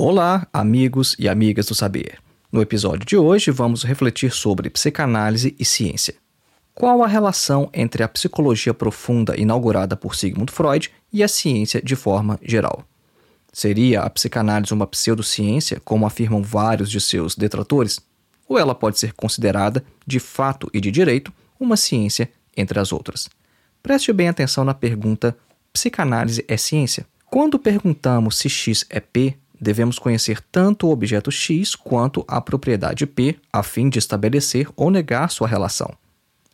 [0.00, 2.20] Olá, amigos e amigas do saber.
[2.52, 6.14] No episódio de hoje, vamos refletir sobre psicanálise e ciência.
[6.72, 11.96] Qual a relação entre a psicologia profunda inaugurada por Sigmund Freud e a ciência de
[11.96, 12.84] forma geral?
[13.52, 17.98] Seria a psicanálise uma pseudociência, como afirmam vários de seus detratores?
[18.48, 23.28] Ou ela pode ser considerada, de fato e de direito, uma ciência entre as outras?
[23.82, 25.36] Preste bem atenção na pergunta:
[25.72, 27.04] psicanálise é ciência?
[27.28, 33.06] Quando perguntamos se X é P, devemos conhecer tanto o objeto X quanto a propriedade
[33.06, 35.92] P, a fim de estabelecer ou negar sua relação.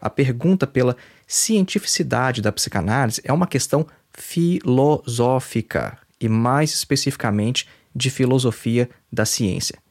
[0.00, 0.96] a pergunta pela
[1.26, 9.81] cientificidade da psicanálise é uma questão filosófica e, mais especificamente, de filosofia da ciência.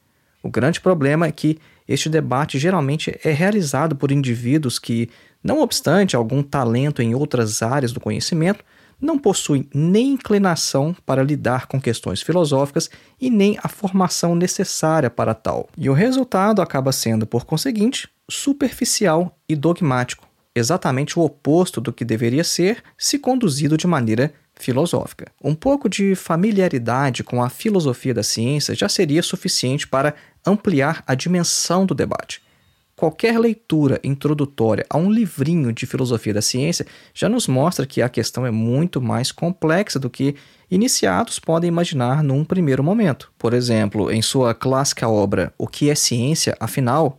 [0.42, 5.08] O grande problema é que este debate geralmente é realizado por indivíduos que
[5.42, 8.64] não obstante algum talento em outras áreas do conhecimento,
[9.00, 12.88] não possuem nem inclinação para lidar com questões filosóficas
[13.20, 15.68] e nem a formação necessária para tal.
[15.76, 22.04] E o resultado acaba sendo, por conseguinte, superficial e dogmático, exatamente o oposto do que
[22.04, 25.32] deveria ser se conduzido de maneira filosófica.
[25.42, 31.14] Um pouco de familiaridade com a filosofia da ciência já seria suficiente para ampliar a
[31.14, 32.42] dimensão do debate
[33.02, 38.08] Qualquer leitura introdutória a um livrinho de filosofia da ciência já nos mostra que a
[38.08, 40.36] questão é muito mais complexa do que
[40.70, 43.32] iniciados podem imaginar num primeiro momento.
[43.36, 47.18] Por exemplo, em sua clássica obra O que é ciência, afinal,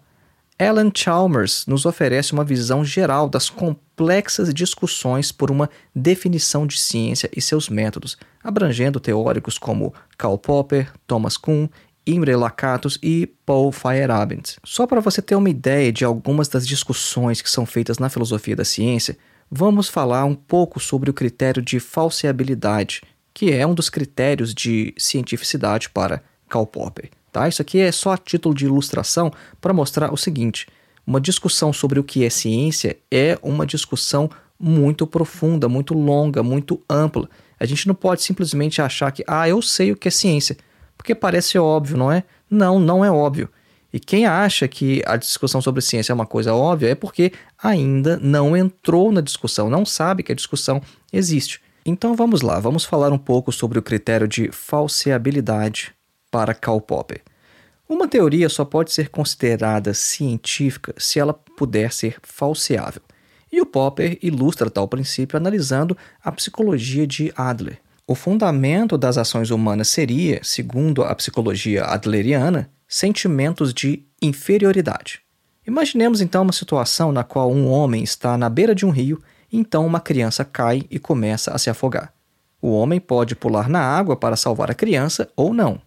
[0.57, 7.29] Alan Chalmers nos oferece uma visão geral das complexas discussões por uma definição de ciência
[7.35, 11.67] e seus métodos, abrangendo teóricos como Karl Popper, Thomas Kuhn
[12.05, 14.57] Imre Lakatos e Paul Feyerabend.
[14.63, 18.55] Só para você ter uma ideia de algumas das discussões que são feitas na filosofia
[18.55, 19.17] da ciência,
[19.49, 23.01] vamos falar um pouco sobre o critério de falseabilidade,
[23.33, 27.09] que é um dos critérios de cientificidade para Karl Popper.
[27.31, 27.47] Tá?
[27.47, 30.67] Isso aqui é só a título de ilustração para mostrar o seguinte:
[31.07, 34.29] uma discussão sobre o que é ciência é uma discussão
[34.59, 37.29] muito profunda, muito longa, muito ampla.
[37.59, 40.57] A gente não pode simplesmente achar que, ah, eu sei o que é ciência
[40.97, 42.23] porque parece óbvio, não é?
[42.49, 43.49] Não, não é óbvio.
[43.91, 47.31] E quem acha que a discussão sobre ciência é uma coisa óbvia é porque
[47.61, 50.81] ainda não entrou na discussão, não sabe que a discussão
[51.11, 51.61] existe.
[51.85, 55.93] Então vamos lá, vamos falar um pouco sobre o critério de falseabilidade
[56.31, 57.21] para Karl Popper.
[57.87, 63.01] Uma teoria só pode ser considerada científica se ela puder ser falseável.
[63.51, 67.79] E o Popper ilustra tal princípio analisando a psicologia de Adler.
[68.05, 75.21] O fundamento das ações humanas seria, segundo a psicologia adleriana, sentimentos de inferioridade.
[75.65, 79.57] Imaginemos então uma situação na qual um homem está na beira de um rio e
[79.57, 82.13] então uma criança cai e começa a se afogar.
[82.61, 85.81] O homem pode pular na água para salvar a criança ou não.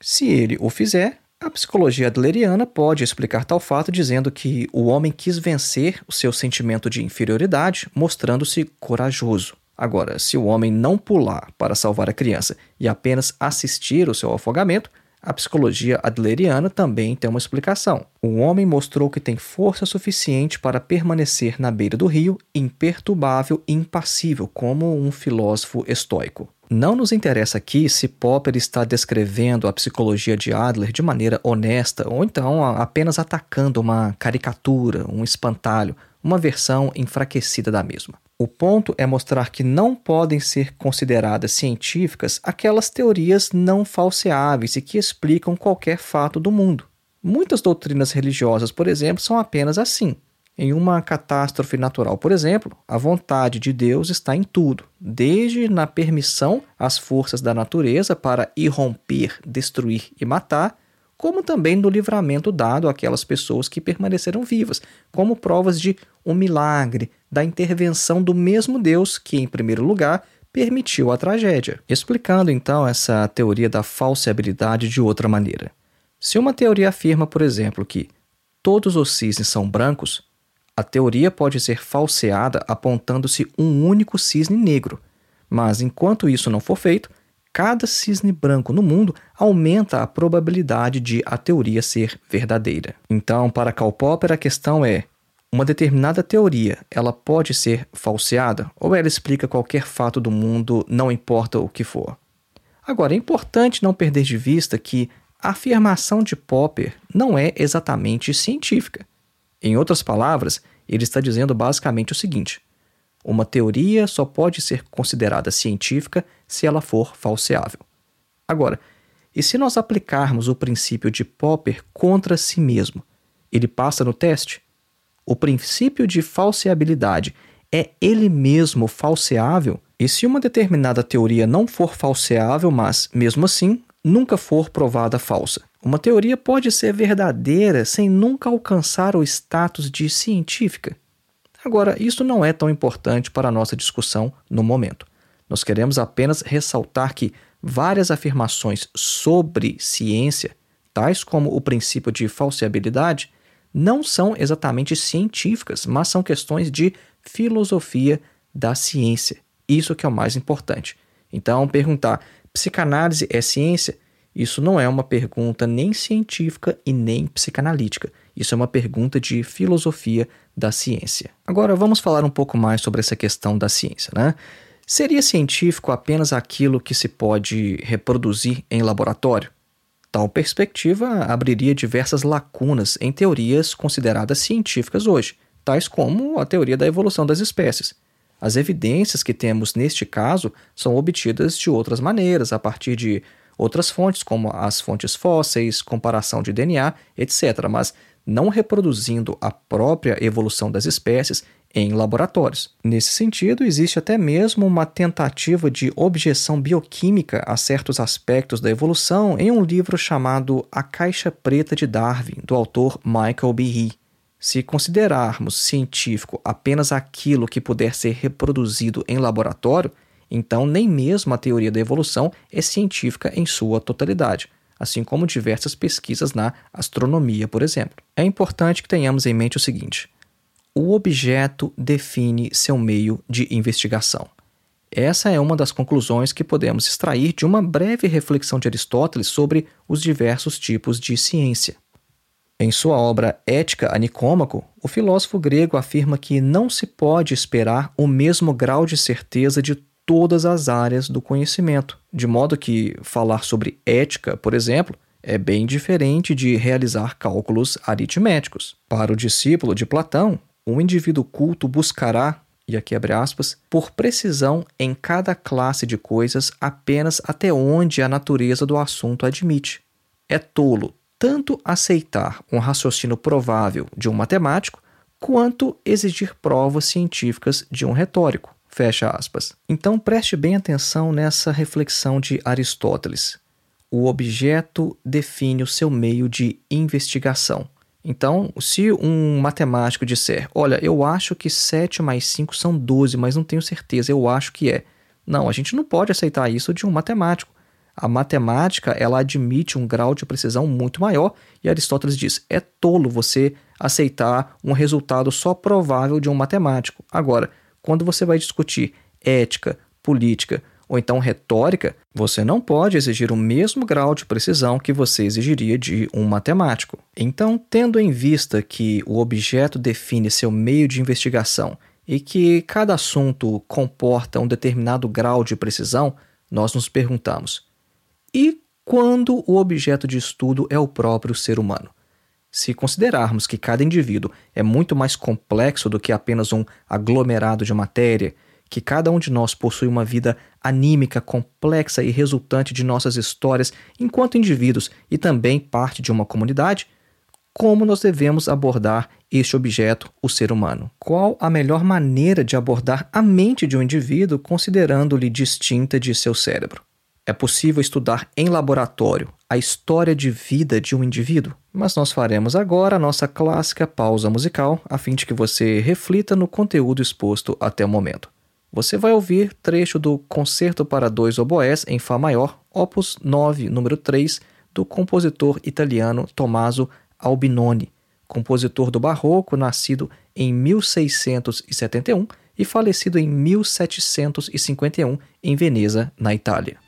[0.00, 5.12] Se ele o fizer, a psicologia adleriana pode explicar tal fato dizendo que o homem
[5.12, 9.54] quis vencer o seu sentimento de inferioridade, mostrando-se corajoso.
[9.78, 14.34] Agora, se o homem não pular para salvar a criança e apenas assistir o seu
[14.34, 14.90] afogamento,
[15.22, 18.04] a psicologia adleriana também tem uma explicação.
[18.20, 23.72] O homem mostrou que tem força suficiente para permanecer na beira do rio, imperturbável e
[23.72, 26.48] impassível, como um filósofo estoico.
[26.70, 32.06] Não nos interessa aqui se Popper está descrevendo a psicologia de Adler de maneira honesta
[32.06, 38.18] ou então apenas atacando uma caricatura, um espantalho, uma versão enfraquecida da mesma.
[38.38, 44.82] O ponto é mostrar que não podem ser consideradas científicas aquelas teorias não falseáveis e
[44.82, 46.84] que explicam qualquer fato do mundo.
[47.20, 50.14] Muitas doutrinas religiosas, por exemplo, são apenas assim.
[50.56, 55.86] Em uma catástrofe natural, por exemplo, a vontade de Deus está em tudo, desde na
[55.86, 60.76] permissão às forças da natureza para irromper, destruir e matar,
[61.18, 67.10] como também no livramento dado àquelas pessoas que permaneceram vivas, como provas de um milagre,
[67.30, 71.80] da intervenção do mesmo Deus que, em primeiro lugar, permitiu a tragédia.
[71.88, 75.72] Explicando então essa teoria da falseabilidade de outra maneira.
[76.20, 78.08] Se uma teoria afirma, por exemplo, que
[78.62, 80.22] todos os cisnes são brancos,
[80.76, 85.00] a teoria pode ser falseada apontando-se um único cisne negro,
[85.50, 87.10] mas enquanto isso não for feito,
[87.58, 92.94] cada cisne branco no mundo aumenta a probabilidade de a teoria ser verdadeira.
[93.10, 95.06] Então, para Karl Popper, a questão é:
[95.52, 101.10] uma determinada teoria, ela pode ser falseada ou ela explica qualquer fato do mundo, não
[101.10, 102.16] importa o que for?
[102.86, 105.10] Agora, é importante não perder de vista que
[105.42, 109.04] a afirmação de Popper não é exatamente científica.
[109.60, 112.60] Em outras palavras, ele está dizendo basicamente o seguinte:
[113.28, 117.80] uma teoria só pode ser considerada científica se ela for falseável.
[118.48, 118.80] Agora,
[119.36, 123.02] e se nós aplicarmos o princípio de Popper contra si mesmo?
[123.52, 124.62] Ele passa no teste?
[125.26, 127.34] O princípio de falseabilidade
[127.70, 129.78] é ele mesmo falseável?
[130.00, 135.60] E se uma determinada teoria não for falseável, mas, mesmo assim, nunca for provada falsa?
[135.82, 140.96] Uma teoria pode ser verdadeira sem nunca alcançar o status de científica?
[141.64, 145.06] Agora, isso não é tão importante para a nossa discussão no momento.
[145.48, 150.56] Nós queremos apenas ressaltar que várias afirmações sobre ciência,
[150.94, 153.32] tais como o princípio de falseabilidade,
[153.72, 158.20] não são exatamente científicas, mas são questões de filosofia
[158.54, 159.38] da ciência.
[159.68, 160.96] Isso que é o mais importante.
[161.32, 162.20] Então, perguntar:
[162.52, 163.98] psicanálise é ciência?
[164.34, 168.12] Isso não é uma pergunta nem científica e nem psicanalítica.
[168.38, 171.30] Isso é uma pergunta de filosofia da ciência.
[171.44, 174.34] Agora vamos falar um pouco mais sobre essa questão da ciência, né?
[174.86, 179.50] Seria científico apenas aquilo que se pode reproduzir em laboratório?
[180.10, 186.86] Tal perspectiva abriria diversas lacunas em teorias consideradas científicas hoje, tais como a teoria da
[186.86, 187.92] evolução das espécies.
[188.40, 193.22] As evidências que temos neste caso são obtidas de outras maneiras, a partir de
[193.58, 197.92] outras fontes, como as fontes fósseis, comparação de DNA, etc., mas
[198.28, 201.42] não reproduzindo a própria evolução das espécies
[201.74, 202.74] em laboratórios.
[202.84, 209.38] Nesse sentido, existe até mesmo uma tentativa de objeção bioquímica a certos aspectos da evolução
[209.38, 213.92] em um livro chamado A Caixa Preta de Darwin, do autor Michael Behe.
[214.38, 219.90] Se considerarmos científico apenas aquilo que puder ser reproduzido em laboratório,
[220.30, 225.74] então, nem mesmo a teoria da evolução é científica em sua totalidade, assim como diversas
[225.74, 227.96] pesquisas na astronomia, por exemplo.
[228.16, 230.08] É importante que tenhamos em mente o seguinte:
[230.74, 234.28] o objeto define seu meio de investigação.
[234.90, 239.66] Essa é uma das conclusões que podemos extrair de uma breve reflexão de Aristóteles sobre
[239.86, 241.76] os diversos tipos de ciência.
[242.60, 247.92] Em sua obra Ética a Nicômaco, o filósofo grego afirma que não se pode esperar
[247.96, 249.76] o mesmo grau de certeza de
[250.08, 255.66] todas as áreas do conhecimento, de modo que falar sobre ética, por exemplo, é bem
[255.66, 258.74] diferente de realizar cálculos aritméticos.
[258.88, 264.64] Para o discípulo de Platão, um indivíduo culto buscará, e aqui abre aspas, por precisão
[264.78, 269.82] em cada classe de coisas apenas até onde a natureza do assunto admite.
[270.26, 274.82] É tolo tanto aceitar um raciocínio provável de um matemático,
[275.20, 278.56] quanto exigir provas científicas de um retórico.
[278.78, 279.56] Fecha aspas.
[279.68, 283.36] Então preste bem atenção nessa reflexão de Aristóteles.
[283.90, 287.68] O objeto define o seu meio de investigação.
[288.04, 293.34] Então, se um matemático disser, olha, eu acho que 7 mais 5 são 12, mas
[293.34, 294.84] não tenho certeza, eu acho que é.
[295.26, 297.52] Não, a gente não pode aceitar isso de um matemático.
[297.96, 303.10] A matemática, ela admite um grau de precisão muito maior e Aristóteles diz, é tolo
[303.10, 307.04] você aceitar um resultado só provável de um matemático.
[307.10, 307.50] Agora,
[307.88, 313.86] quando você vai discutir ética, política ou então retórica, você não pode exigir o mesmo
[313.86, 316.98] grau de precisão que você exigiria de um matemático.
[317.16, 322.92] Então, tendo em vista que o objeto define seu meio de investigação e que cada
[322.92, 326.14] assunto comporta um determinado grau de precisão,
[326.50, 327.64] nós nos perguntamos:
[328.34, 331.88] e quando o objeto de estudo é o próprio ser humano?
[332.58, 337.72] Se considerarmos que cada indivíduo é muito mais complexo do que apenas um aglomerado de
[337.72, 338.34] matéria,
[338.68, 343.72] que cada um de nós possui uma vida anímica complexa e resultante de nossas histórias
[344.00, 346.88] enquanto indivíduos e também parte de uma comunidade,
[347.54, 350.90] como nós devemos abordar este objeto, o ser humano?
[350.98, 356.34] Qual a melhor maneira de abordar a mente de um indivíduo considerando-lhe distinta de seu
[356.34, 356.87] cérebro?
[357.28, 361.52] É possível estudar em laboratório a história de vida de um indivíduo?
[361.70, 366.34] Mas nós faremos agora a nossa clássica pausa musical, a fim de que você reflita
[366.34, 368.30] no conteúdo exposto até o momento.
[368.72, 373.98] Você vai ouvir trecho do Concerto para dois oboés em Fá maior, opus 9, número
[373.98, 374.40] 3,
[374.72, 377.92] do compositor italiano Tommaso Albinoni,
[378.26, 382.26] compositor do barroco, nascido em 1671
[382.58, 386.87] e falecido em 1751 em Veneza, na Itália.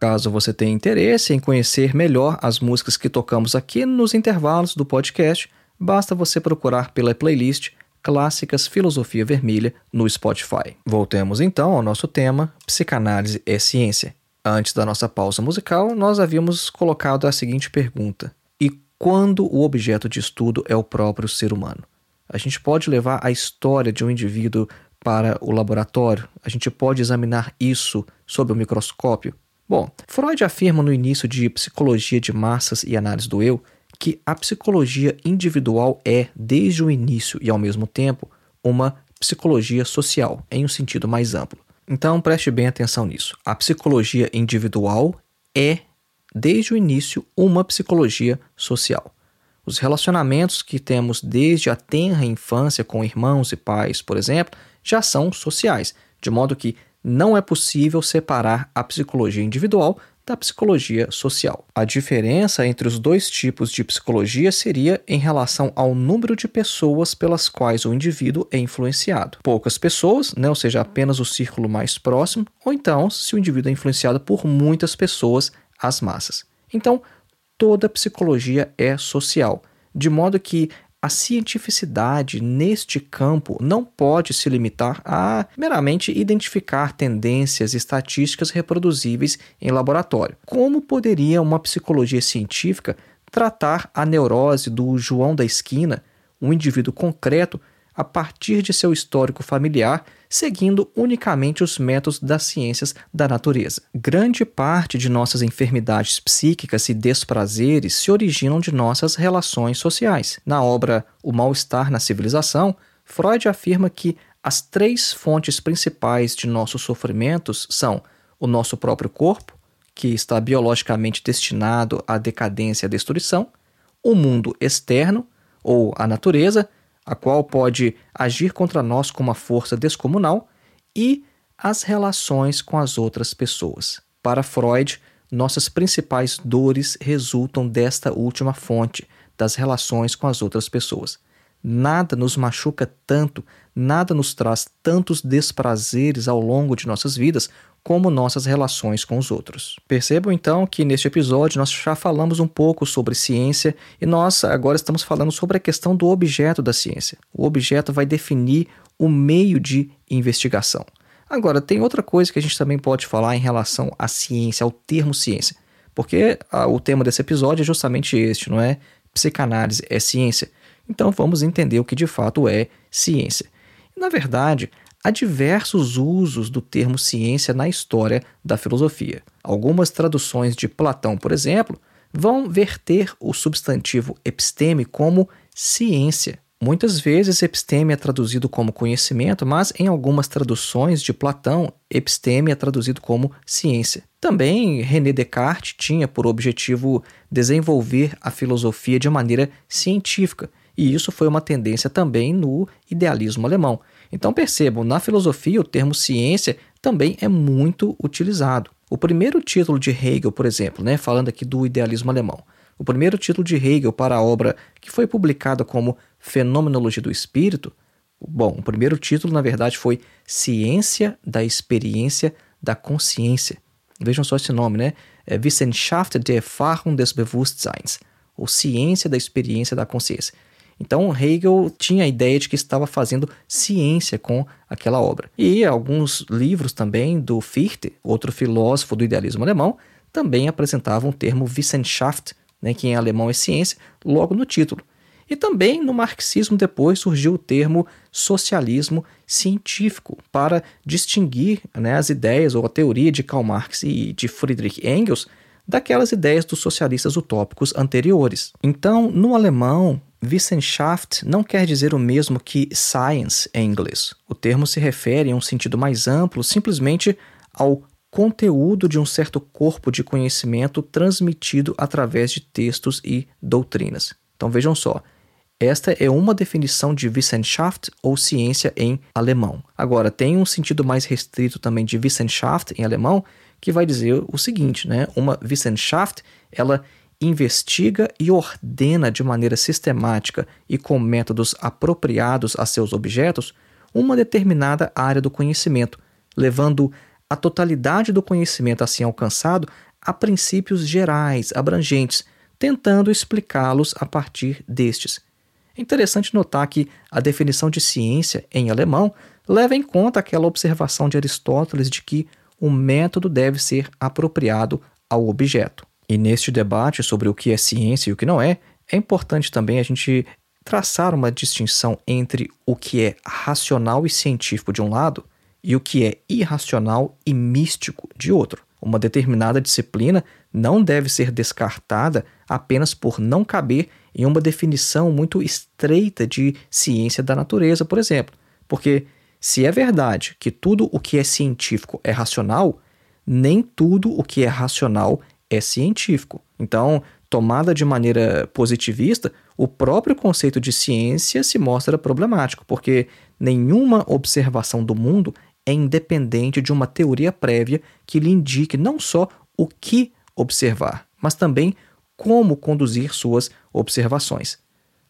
[0.00, 4.82] Caso você tenha interesse em conhecer melhor as músicas que tocamos aqui nos intervalos do
[4.82, 10.74] podcast, basta você procurar pela playlist Clássicas Filosofia Vermelha no Spotify.
[10.86, 14.14] Voltemos então ao nosso tema: Psicanálise é ciência.
[14.42, 20.08] Antes da nossa pausa musical, nós havíamos colocado a seguinte pergunta: E quando o objeto
[20.08, 21.84] de estudo é o próprio ser humano?
[22.26, 24.66] A gente pode levar a história de um indivíduo
[24.98, 26.26] para o laboratório?
[26.42, 29.34] A gente pode examinar isso sob o microscópio?
[29.70, 33.62] Bom, Freud afirma no início de Psicologia de Massas e Análise do Eu
[34.00, 38.28] que a psicologia individual é, desde o início e ao mesmo tempo,
[38.64, 41.60] uma psicologia social, em um sentido mais amplo.
[41.86, 43.38] Então preste bem atenção nisso.
[43.44, 45.14] A psicologia individual
[45.56, 45.78] é,
[46.34, 49.14] desde o início, uma psicologia social.
[49.64, 55.00] Os relacionamentos que temos desde a tenra infância com irmãos e pais, por exemplo, já
[55.00, 61.66] são sociais, de modo que não é possível separar a psicologia individual da psicologia social.
[61.74, 67.14] A diferença entre os dois tipos de psicologia seria em relação ao número de pessoas
[67.14, 69.38] pelas quais o indivíduo é influenciado.
[69.42, 73.70] Poucas pessoas, né, ou seja, apenas o círculo mais próximo, ou então se o indivíduo
[73.70, 76.44] é influenciado por muitas pessoas, as massas.
[76.72, 77.02] Então,
[77.58, 80.70] toda psicologia é social, de modo que
[81.02, 89.70] a cientificidade neste campo não pode se limitar a meramente identificar tendências estatísticas reproduzíveis em
[89.70, 90.36] laboratório.
[90.44, 92.96] Como poderia uma psicologia científica
[93.30, 96.04] tratar a neurose do João da esquina,
[96.40, 97.58] um indivíduo concreto
[98.00, 103.82] a partir de seu histórico familiar, seguindo unicamente os métodos das ciências da natureza.
[103.94, 110.40] Grande parte de nossas enfermidades psíquicas e desprazeres se originam de nossas relações sociais.
[110.46, 116.80] Na obra O Mal-Estar na Civilização, Freud afirma que as três fontes principais de nossos
[116.80, 118.02] sofrimentos são
[118.38, 119.52] o nosso próprio corpo,
[119.94, 123.48] que está biologicamente destinado à decadência e à destruição,
[124.02, 125.26] o mundo externo,
[125.62, 126.66] ou a natureza,
[127.10, 130.48] a qual pode agir contra nós com uma força descomunal,
[130.94, 131.24] e
[131.58, 134.00] as relações com as outras pessoas.
[134.22, 141.18] Para Freud, nossas principais dores resultam desta última fonte, das relações com as outras pessoas.
[141.60, 143.44] Nada nos machuca tanto,
[143.74, 147.50] nada nos traz tantos desprazeres ao longo de nossas vidas
[147.82, 149.76] como nossas relações com os outros.
[149.88, 154.76] Percebam então que neste episódio nós já falamos um pouco sobre ciência e nós agora
[154.76, 157.18] estamos falando sobre a questão do objeto da ciência.
[157.32, 160.84] O objeto vai definir o meio de investigação.
[161.28, 164.70] Agora, tem outra coisa que a gente também pode falar em relação à ciência, ao
[164.70, 165.56] termo ciência,
[165.94, 168.78] porque a, o tema desse episódio é justamente este, não é?
[169.14, 170.50] Psicanálise é ciência.
[170.88, 173.46] Então vamos entender o que de fato é ciência.
[173.96, 174.70] Na verdade,
[175.02, 179.22] há diversos usos do termo ciência na história da filosofia.
[179.42, 181.80] Algumas traduções de Platão, por exemplo,
[182.12, 186.38] vão verter o substantivo episteme como ciência.
[186.62, 192.54] Muitas vezes, episteme é traduzido como conhecimento, mas em algumas traduções de Platão, episteme é
[192.54, 194.02] traduzido como ciência.
[194.20, 201.26] Também René Descartes tinha por objetivo desenvolver a filosofia de maneira científica, e isso foi
[201.28, 203.80] uma tendência também no idealismo alemão.
[204.12, 208.70] Então percebam, na filosofia o termo ciência também é muito utilizado.
[208.88, 212.42] O primeiro título de Hegel, por exemplo, né, falando aqui do idealismo alemão,
[212.76, 217.72] o primeiro título de Hegel para a obra que foi publicada como Fenomenologia do Espírito,
[218.20, 223.58] bom, o primeiro título na verdade foi Ciência da Experiência da Consciência.
[224.00, 224.94] Vejam só esse nome, né?
[225.26, 228.00] É Wissenschaft der Erfahrung des Bewusstseins,
[228.36, 230.34] ou Ciência da Experiência da Consciência.
[230.80, 235.30] Então Hegel tinha a ideia de que estava fazendo ciência com aquela obra.
[235.36, 239.76] E alguns livros também do Fichte, outro filósofo do idealismo alemão,
[240.10, 244.82] também apresentavam o termo Wissenschaft, né, que em alemão é ciência, logo no título.
[245.28, 252.56] E também no marxismo depois surgiu o termo socialismo científico para distinguir né, as ideias
[252.56, 255.28] ou a teoria de Karl Marx e de Friedrich Engels
[255.68, 258.52] daquelas ideias dos socialistas utópicos anteriores.
[258.60, 264.14] Então, no alemão, Wissenschaft não quer dizer o mesmo que science em inglês.
[264.28, 267.16] O termo se refere, em um sentido mais amplo, simplesmente
[267.52, 274.14] ao conteúdo de um certo corpo de conhecimento transmitido através de textos e doutrinas.
[274.36, 275.02] Então vejam só,
[275.58, 279.62] esta é uma definição de Wissenschaft ou ciência em alemão.
[279.76, 283.22] Agora, tem um sentido mais restrito também de Wissenschaft em alemão,
[283.60, 285.06] que vai dizer o seguinte, né?
[285.14, 286.82] Uma Wissenschaft, ela
[287.20, 293.52] investiga e ordena de maneira sistemática e com métodos apropriados a seus objetos
[293.92, 295.98] uma determinada área do conhecimento,
[296.36, 296.90] levando
[297.28, 299.68] a totalidade do conhecimento assim alcançado
[300.00, 302.24] a princípios gerais, abrangentes,
[302.58, 305.20] tentando explicá-los a partir destes.
[305.76, 309.12] É interessante notar que a definição de ciência em alemão
[309.46, 312.26] leva em conta aquela observação de Aristóteles de que
[312.58, 315.89] o método deve ser apropriado ao objeto.
[316.10, 318.58] E neste debate sobre o que é ciência e o que não é,
[318.90, 320.26] é importante também a gente
[320.64, 325.24] traçar uma distinção entre o que é racional e científico de um lado
[325.62, 328.64] e o que é irracional e místico de outro.
[328.82, 335.40] Uma determinada disciplina não deve ser descartada apenas por não caber em uma definição muito
[335.40, 338.34] estreita de ciência da natureza, por exemplo.
[338.66, 339.06] Porque
[339.40, 342.80] se é verdade que tudo o que é científico é racional,
[343.24, 345.20] nem tudo o que é racional
[345.50, 346.40] é científico.
[346.58, 353.08] Então, tomada de maneira positivista, o próprio conceito de ciência se mostra problemático, porque
[353.38, 355.34] nenhuma observação do mundo
[355.66, 361.34] é independente de uma teoria prévia que lhe indique não só o que observar, mas
[361.34, 361.74] também
[362.16, 364.58] como conduzir suas observações.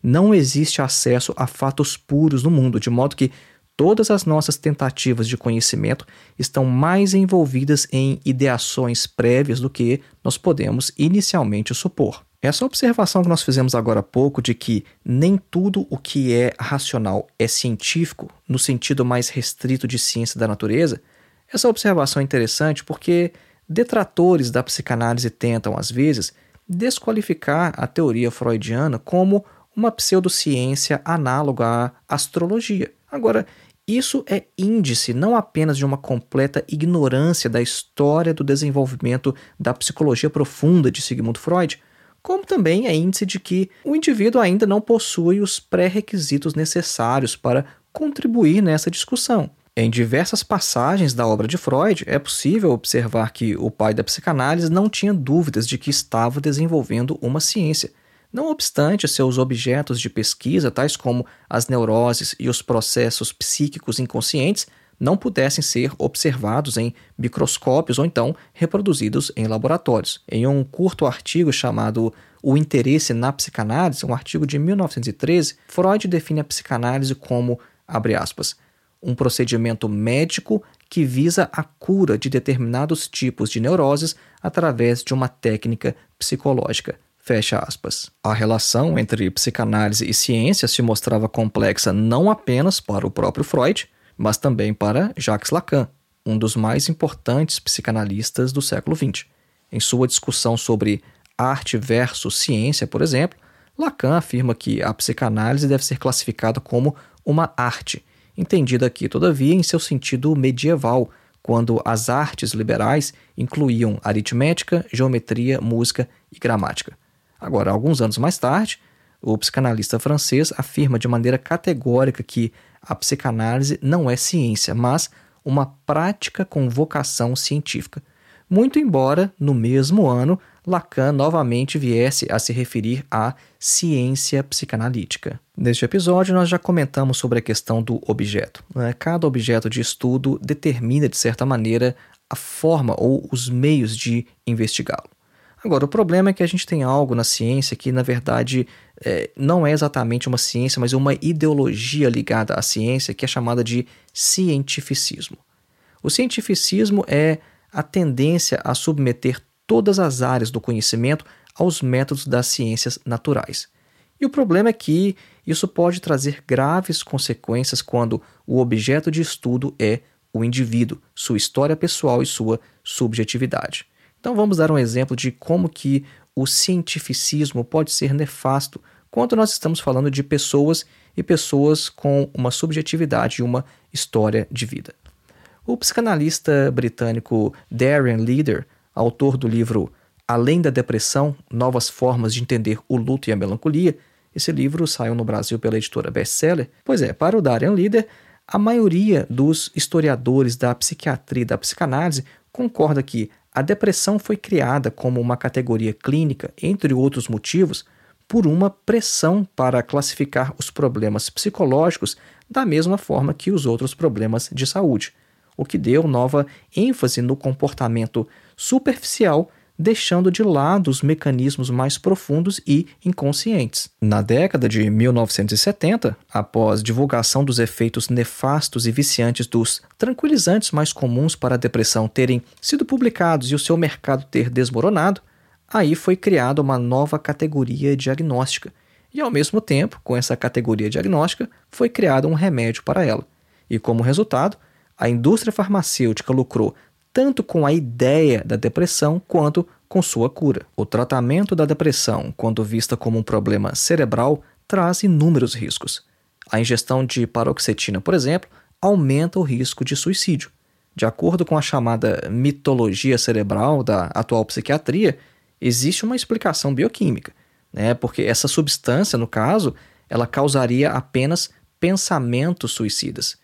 [0.03, 3.31] Não existe acesso a fatos puros no mundo, de modo que
[3.80, 6.06] todas as nossas tentativas de conhecimento
[6.38, 12.22] estão mais envolvidas em ideações prévias do que nós podemos inicialmente supor.
[12.42, 16.52] Essa observação que nós fizemos agora há pouco de que nem tudo o que é
[16.60, 21.00] racional é científico, no sentido mais restrito de ciência da natureza,
[21.50, 23.32] essa observação é interessante porque
[23.66, 26.34] detratores da psicanálise tentam, às vezes,
[26.68, 29.42] desqualificar a teoria freudiana como
[29.74, 32.92] uma pseudociência análoga à astrologia.
[33.10, 33.44] Agora,
[33.96, 40.29] isso é índice não apenas de uma completa ignorância da história do desenvolvimento da psicologia
[40.29, 41.81] profunda de Sigmund Freud,
[42.22, 47.64] como também é índice de que o indivíduo ainda não possui os pré-requisitos necessários para
[47.92, 49.50] contribuir nessa discussão.
[49.76, 54.70] Em diversas passagens da obra de Freud, é possível observar que o pai da psicanálise
[54.70, 57.90] não tinha dúvidas de que estava desenvolvendo uma ciência,
[58.32, 64.66] não obstante seus objetos de pesquisa, tais como as neuroses e os processos psíquicos inconscientes,
[65.00, 70.20] não pudessem ser observados em microscópios ou então reproduzidos em laboratórios.
[70.30, 72.12] Em um curto artigo chamado
[72.42, 78.54] O Interesse na Psicanálise, um artigo de 1913, Freud define a psicanálise como, abre aspas,
[79.02, 85.28] um procedimento médico que visa a cura de determinados tipos de neuroses através de uma
[85.28, 86.98] técnica psicológica.
[87.20, 88.11] Fecha aspas.
[88.24, 93.88] A relação entre psicanálise e ciência se mostrava complexa não apenas para o próprio Freud,
[94.16, 95.88] mas também para Jacques Lacan.
[96.24, 99.24] um dos mais importantes psicanalistas do século XX.
[99.72, 101.02] Em sua discussão sobre
[101.37, 103.38] arte versus ciência, por exemplo,
[103.78, 108.04] Lacan afirma que a psicanálise deve ser classificada como uma arte,
[108.37, 111.11] entendida aqui, todavia, em seu sentido medieval,
[111.42, 116.98] quando as artes liberais incluíam aritmética, geometria, música e gramática.
[117.40, 118.79] Agora, alguns anos mais tarde,
[119.22, 125.11] o psicanalista francês afirma de maneira categórica que a psicanálise não é ciência, mas
[125.44, 128.03] uma prática com vocação científica.
[128.48, 135.38] Muito embora, no mesmo ano, Lacan novamente viesse a se referir à ciência psicanalítica.
[135.57, 138.64] Neste episódio, nós já comentamos sobre a questão do objeto.
[138.74, 138.92] Né?
[138.98, 141.94] Cada objeto de estudo determina, de certa maneira,
[142.29, 145.09] a forma ou os meios de investigá-lo.
[145.62, 148.66] Agora, o problema é que a gente tem algo na ciência que, na verdade,
[149.05, 153.62] é, não é exatamente uma ciência, mas uma ideologia ligada à ciência que é chamada
[153.62, 155.37] de cientificismo.
[156.03, 157.38] O cientificismo é
[157.70, 163.68] a tendência a submeter todas as áreas do conhecimento aos métodos das ciências naturais.
[164.18, 165.14] E o problema é que
[165.46, 170.01] isso pode trazer graves consequências quando o objeto de estudo é
[170.33, 173.87] o indivíduo, sua história pessoal e sua subjetividade.
[174.20, 176.04] Então vamos dar um exemplo de como que
[176.37, 178.80] o cientificismo pode ser nefasto
[179.11, 180.85] quando nós estamos falando de pessoas
[181.16, 184.94] e pessoas com uma subjetividade e uma história de vida.
[185.66, 189.92] O psicanalista britânico Darren Leader autor do livro
[190.26, 193.96] Além da Depressão: Novas Formas de Entender o Luto e a Melancolia.
[194.35, 196.70] Esse livro saiu no Brasil pela editora Bestseller.
[196.85, 198.06] Pois é, para o Darian Lieder,
[198.46, 204.90] a maioria dos historiadores da psiquiatria e da psicanálise concorda que a depressão foi criada
[204.90, 207.84] como uma categoria clínica, entre outros motivos,
[208.28, 212.16] por uma pressão para classificar os problemas psicológicos
[212.48, 215.12] da mesma forma que os outros problemas de saúde,
[215.56, 222.60] o que deu nova ênfase no comportamento superficial, deixando de lado os mecanismos mais profundos
[222.66, 223.88] e inconscientes.
[223.98, 231.34] Na década de 1970, após divulgação dos efeitos nefastos e viciantes dos tranquilizantes mais comuns
[231.34, 235.22] para a depressão terem sido publicados e o seu mercado ter desmoronado,
[235.66, 238.70] aí foi criada uma nova categoria diagnóstica.
[239.14, 243.26] E ao mesmo tempo, com essa categoria diagnóstica, foi criado um remédio para ela.
[243.68, 244.58] E como resultado,
[245.00, 246.74] a indústria farmacêutica lucrou
[247.12, 250.64] tanto com a ideia da depressão quanto com sua cura.
[250.77, 256.05] O tratamento da depressão, quando vista como um problema cerebral, traz inúmeros riscos.
[256.51, 258.49] A ingestão de paroxetina, por exemplo,
[258.81, 260.51] aumenta o risco de suicídio.
[260.94, 265.18] De acordo com a chamada mitologia cerebral da atual psiquiatria,
[265.61, 267.33] existe uma explicação bioquímica,
[267.73, 267.94] né?
[267.94, 269.75] porque essa substância, no caso,
[270.09, 273.38] ela causaria apenas pensamentos suicidas.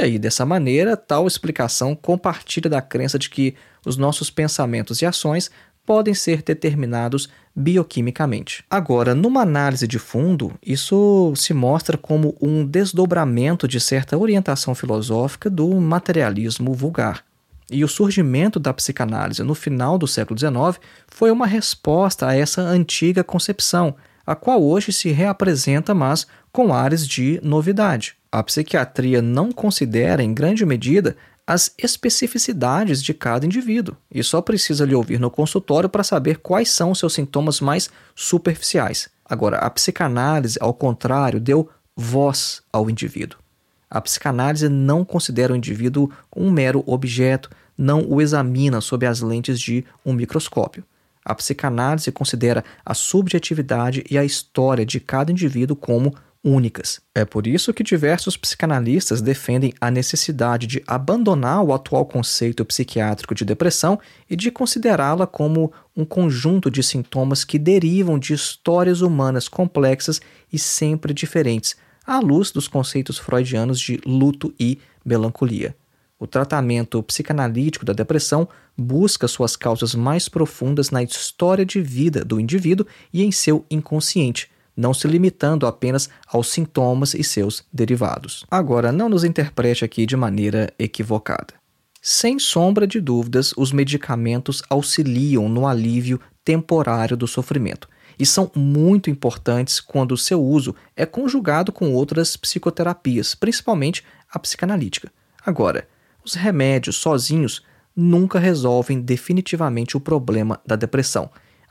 [0.00, 5.04] E aí, dessa maneira, tal explicação compartilha da crença de que os nossos pensamentos e
[5.04, 5.50] ações
[5.84, 8.64] podem ser determinados bioquimicamente.
[8.70, 15.50] Agora, numa análise de fundo, isso se mostra como um desdobramento de certa orientação filosófica
[15.50, 17.22] do materialismo vulgar.
[17.70, 22.62] E o surgimento da psicanálise no final do século XIX foi uma resposta a essa
[22.62, 23.94] antiga concepção,
[24.26, 28.18] a qual hoje se reapresenta, mas com áreas de novidade.
[28.32, 34.84] A psiquiatria não considera, em grande medida, as especificidades de cada indivíduo e só precisa
[34.84, 39.08] lhe ouvir no consultório para saber quais são os seus sintomas mais superficiais.
[39.24, 43.40] Agora, a psicanálise, ao contrário, deu voz ao indivíduo.
[43.90, 49.58] A psicanálise não considera o indivíduo um mero objeto, não o examina sob as lentes
[49.58, 50.84] de um microscópio.
[51.24, 57.00] A psicanálise considera a subjetividade e a história de cada indivíduo como únicas.
[57.14, 63.34] É por isso que diversos psicanalistas defendem a necessidade de abandonar o atual conceito psiquiátrico
[63.34, 63.98] de depressão
[64.28, 70.20] e de considerá-la como um conjunto de sintomas que derivam de histórias humanas complexas
[70.52, 71.76] e sempre diferentes,
[72.06, 75.76] à luz dos conceitos freudianos de luto e melancolia.
[76.18, 82.40] O tratamento psicanalítico da depressão busca suas causas mais profundas na história de vida do
[82.40, 88.46] indivíduo e em seu inconsciente não se limitando apenas aos sintomas e seus derivados.
[88.50, 91.54] Agora, não nos interprete aqui de maneira equivocada.
[92.00, 97.86] Sem sombra de dúvidas, os medicamentos auxiliam no alívio temporário do sofrimento
[98.18, 104.38] e são muito importantes quando o seu uso é conjugado com outras psicoterapias, principalmente a
[104.38, 105.12] psicanalítica.
[105.44, 105.86] Agora,
[106.24, 107.62] os remédios sozinhos
[107.94, 111.30] nunca resolvem definitivamente o problema da depressão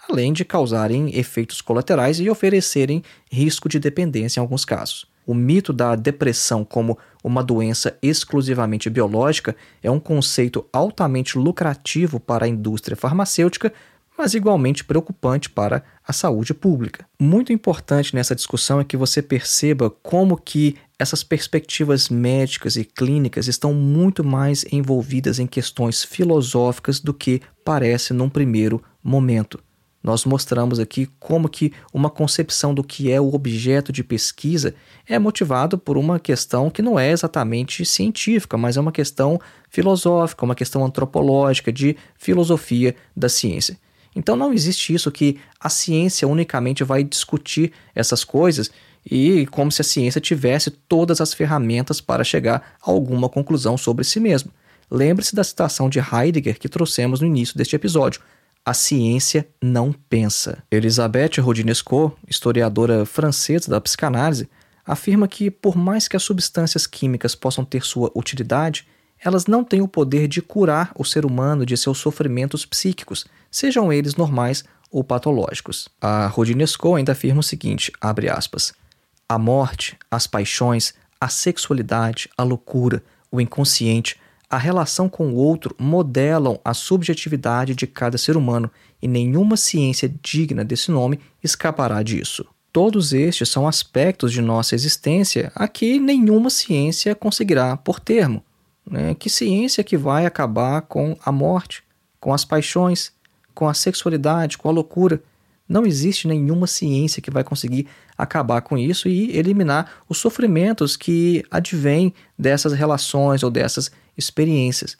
[0.09, 5.05] além de causarem efeitos colaterais e oferecerem risco de dependência em alguns casos.
[5.25, 12.45] O mito da depressão como uma doença exclusivamente biológica é um conceito altamente lucrativo para
[12.45, 13.71] a indústria farmacêutica,
[14.17, 17.05] mas igualmente preocupante para a saúde pública.
[17.21, 23.47] Muito importante nessa discussão é que você perceba como que essas perspectivas médicas e clínicas
[23.47, 29.59] estão muito mais envolvidas em questões filosóficas do que parece num primeiro momento.
[30.01, 34.73] Nós mostramos aqui como que uma concepção do que é o objeto de pesquisa
[35.05, 40.45] é motivado por uma questão que não é exatamente científica, mas é uma questão filosófica,
[40.45, 43.77] uma questão antropológica, de filosofia da ciência.
[44.15, 48.71] Então não existe isso que a ciência unicamente vai discutir essas coisas
[49.09, 54.05] e como se a ciência tivesse todas as ferramentas para chegar a alguma conclusão sobre
[54.05, 54.51] si mesmo.
[54.89, 58.21] Lembre-se da citação de Heidegger que trouxemos no início deste episódio
[58.69, 60.61] a ciência não pensa.
[60.69, 64.47] Elisabeth Rodinesco, historiadora francesa da psicanálise,
[64.85, 68.87] afirma que, por mais que as substâncias químicas possam ter sua utilidade,
[69.19, 73.91] elas não têm o poder de curar o ser humano de seus sofrimentos psíquicos, sejam
[73.91, 75.89] eles normais ou patológicos.
[75.99, 78.71] A Rodinesco ainda afirma o seguinte, abre aspas,
[79.27, 83.01] a morte, as paixões, a sexualidade, a loucura,
[83.31, 84.15] o inconsciente,
[84.49, 90.11] a relação com o outro modelam a subjetividade de cada ser humano e nenhuma ciência
[90.21, 92.45] digna desse nome escapará disso.
[92.73, 98.43] Todos estes são aspectos de nossa existência a que nenhuma ciência conseguirá por termo.
[98.89, 99.13] Né?
[99.15, 101.83] Que ciência que vai acabar com a morte,
[102.19, 103.11] com as paixões,
[103.53, 105.21] com a sexualidade, com a loucura?
[105.67, 111.43] Não existe nenhuma ciência que vai conseguir acabar com isso e eliminar os sofrimentos que
[111.51, 114.97] advêm dessas relações ou dessas experiências.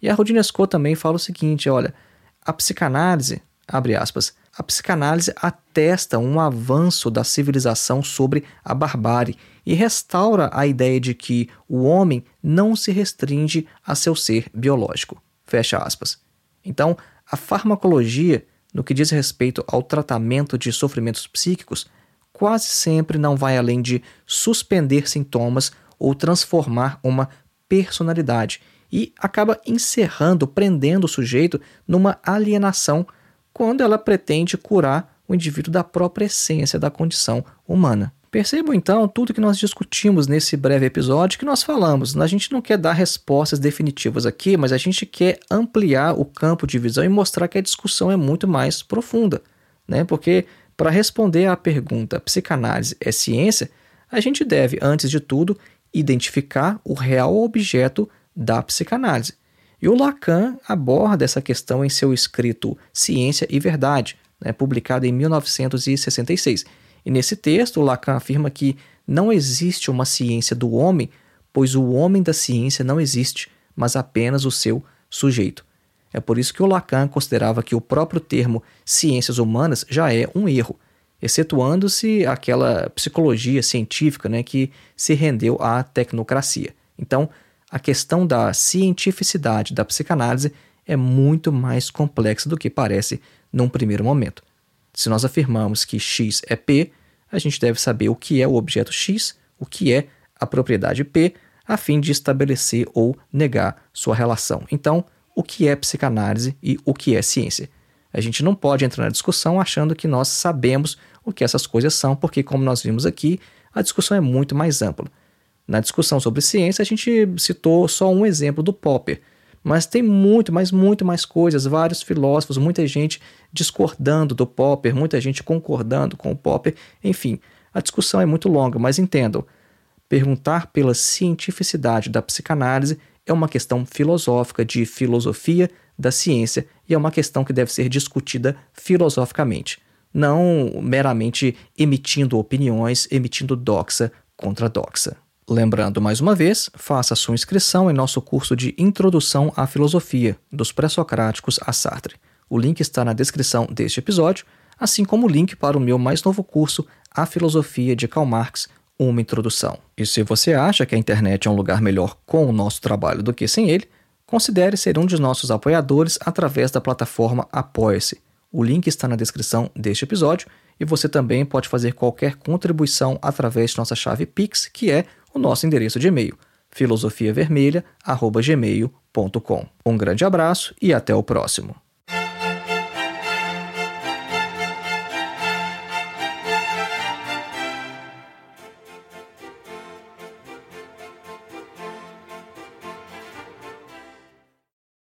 [0.00, 1.92] E a Rodinesco também fala o seguinte, olha,
[2.40, 9.74] a psicanálise, abre aspas, a psicanálise atesta um avanço da civilização sobre a barbárie e
[9.74, 15.22] restaura a ideia de que o homem não se restringe a seu ser biológico.
[15.44, 16.18] Fecha aspas.
[16.64, 16.96] Então,
[17.30, 21.86] a farmacologia, no que diz respeito ao tratamento de sofrimentos psíquicos,
[22.32, 27.28] quase sempre não vai além de suspender sintomas ou transformar uma
[27.70, 28.60] personalidade
[28.92, 33.06] e acaba encerrando, prendendo o sujeito numa alienação
[33.52, 38.12] quando ela pretende curar o indivíduo da própria essência da condição humana.
[38.30, 42.16] Percebam então tudo que nós discutimos nesse breve episódio que nós falamos.
[42.16, 46.66] A gente não quer dar respostas definitivas aqui, mas a gente quer ampliar o campo
[46.66, 49.42] de visão e mostrar que a discussão é muito mais profunda.
[49.86, 50.04] Né?
[50.04, 53.70] Porque para responder à pergunta psicanálise é ciência,
[54.10, 55.56] a gente deve, antes de tudo,
[55.92, 59.34] identificar o real objeto da psicanálise.
[59.82, 65.12] E o Lacan aborda essa questão em seu escrito Ciência e Verdade, né, publicado em
[65.12, 66.64] 1966.
[67.04, 68.76] E nesse texto, Lacan afirma que
[69.06, 71.10] não existe uma ciência do homem,
[71.52, 75.64] pois o homem da ciência não existe, mas apenas o seu sujeito.
[76.12, 80.28] É por isso que o Lacan considerava que o próprio termo ciências humanas já é
[80.34, 80.78] um erro,
[81.20, 86.74] excetuando-se aquela psicologia científica né, que se rendeu à tecnocracia.
[86.98, 87.28] Então,
[87.70, 90.52] a questão da cientificidade da psicanálise
[90.86, 93.20] é muito mais complexa do que parece
[93.52, 94.42] num primeiro momento.
[94.92, 96.90] Se nós afirmamos que X é P,
[97.30, 100.08] a gente deve saber o que é o objeto X, o que é
[100.38, 101.34] a propriedade P,
[101.66, 104.64] a fim de estabelecer ou negar sua relação.
[104.72, 105.04] Então,
[105.36, 107.70] o que é psicanálise e o que é ciência?
[108.12, 111.94] A gente não pode entrar na discussão achando que nós sabemos o que essas coisas
[111.94, 113.38] são, porque, como nós vimos aqui,
[113.72, 115.06] a discussão é muito mais ampla.
[115.66, 119.20] Na discussão sobre ciência, a gente citou só um exemplo do Popper,
[119.62, 123.20] mas tem muito, mas muito mais coisas, vários filósofos, muita gente
[123.52, 127.38] discordando do Popper, muita gente concordando com o Popper, enfim,
[127.72, 129.44] a discussão é muito longa, mas entendam,
[130.08, 135.70] perguntar pela cientificidade da psicanálise é uma questão filosófica de filosofia
[136.00, 139.78] da ciência e é uma questão que deve ser discutida filosoficamente
[140.12, 145.16] não meramente emitindo opiniões, emitindo doxa contra doxa.
[145.48, 150.70] Lembrando mais uma vez, faça sua inscrição em nosso curso de Introdução à Filosofia, dos
[150.70, 152.16] Pré-Socráticos a Sartre.
[152.48, 154.44] O link está na descrição deste episódio,
[154.78, 158.68] assim como o link para o meu mais novo curso, A Filosofia de Karl Marx,
[158.98, 159.78] uma introdução.
[159.96, 163.22] E se você acha que a internet é um lugar melhor com o nosso trabalho
[163.22, 163.88] do que sem ele,
[164.30, 168.18] considere ser um de nossos apoiadores através da plataforma Apoia-se
[168.52, 173.70] o link está na descrição deste episódio e você também pode fazer qualquer contribuição através
[173.70, 176.36] de nossa chave Pix, que é o nosso endereço de e-mail,
[176.70, 179.66] filosofiavermelha.gmail.com.
[179.86, 181.76] Um grande abraço e até o próximo.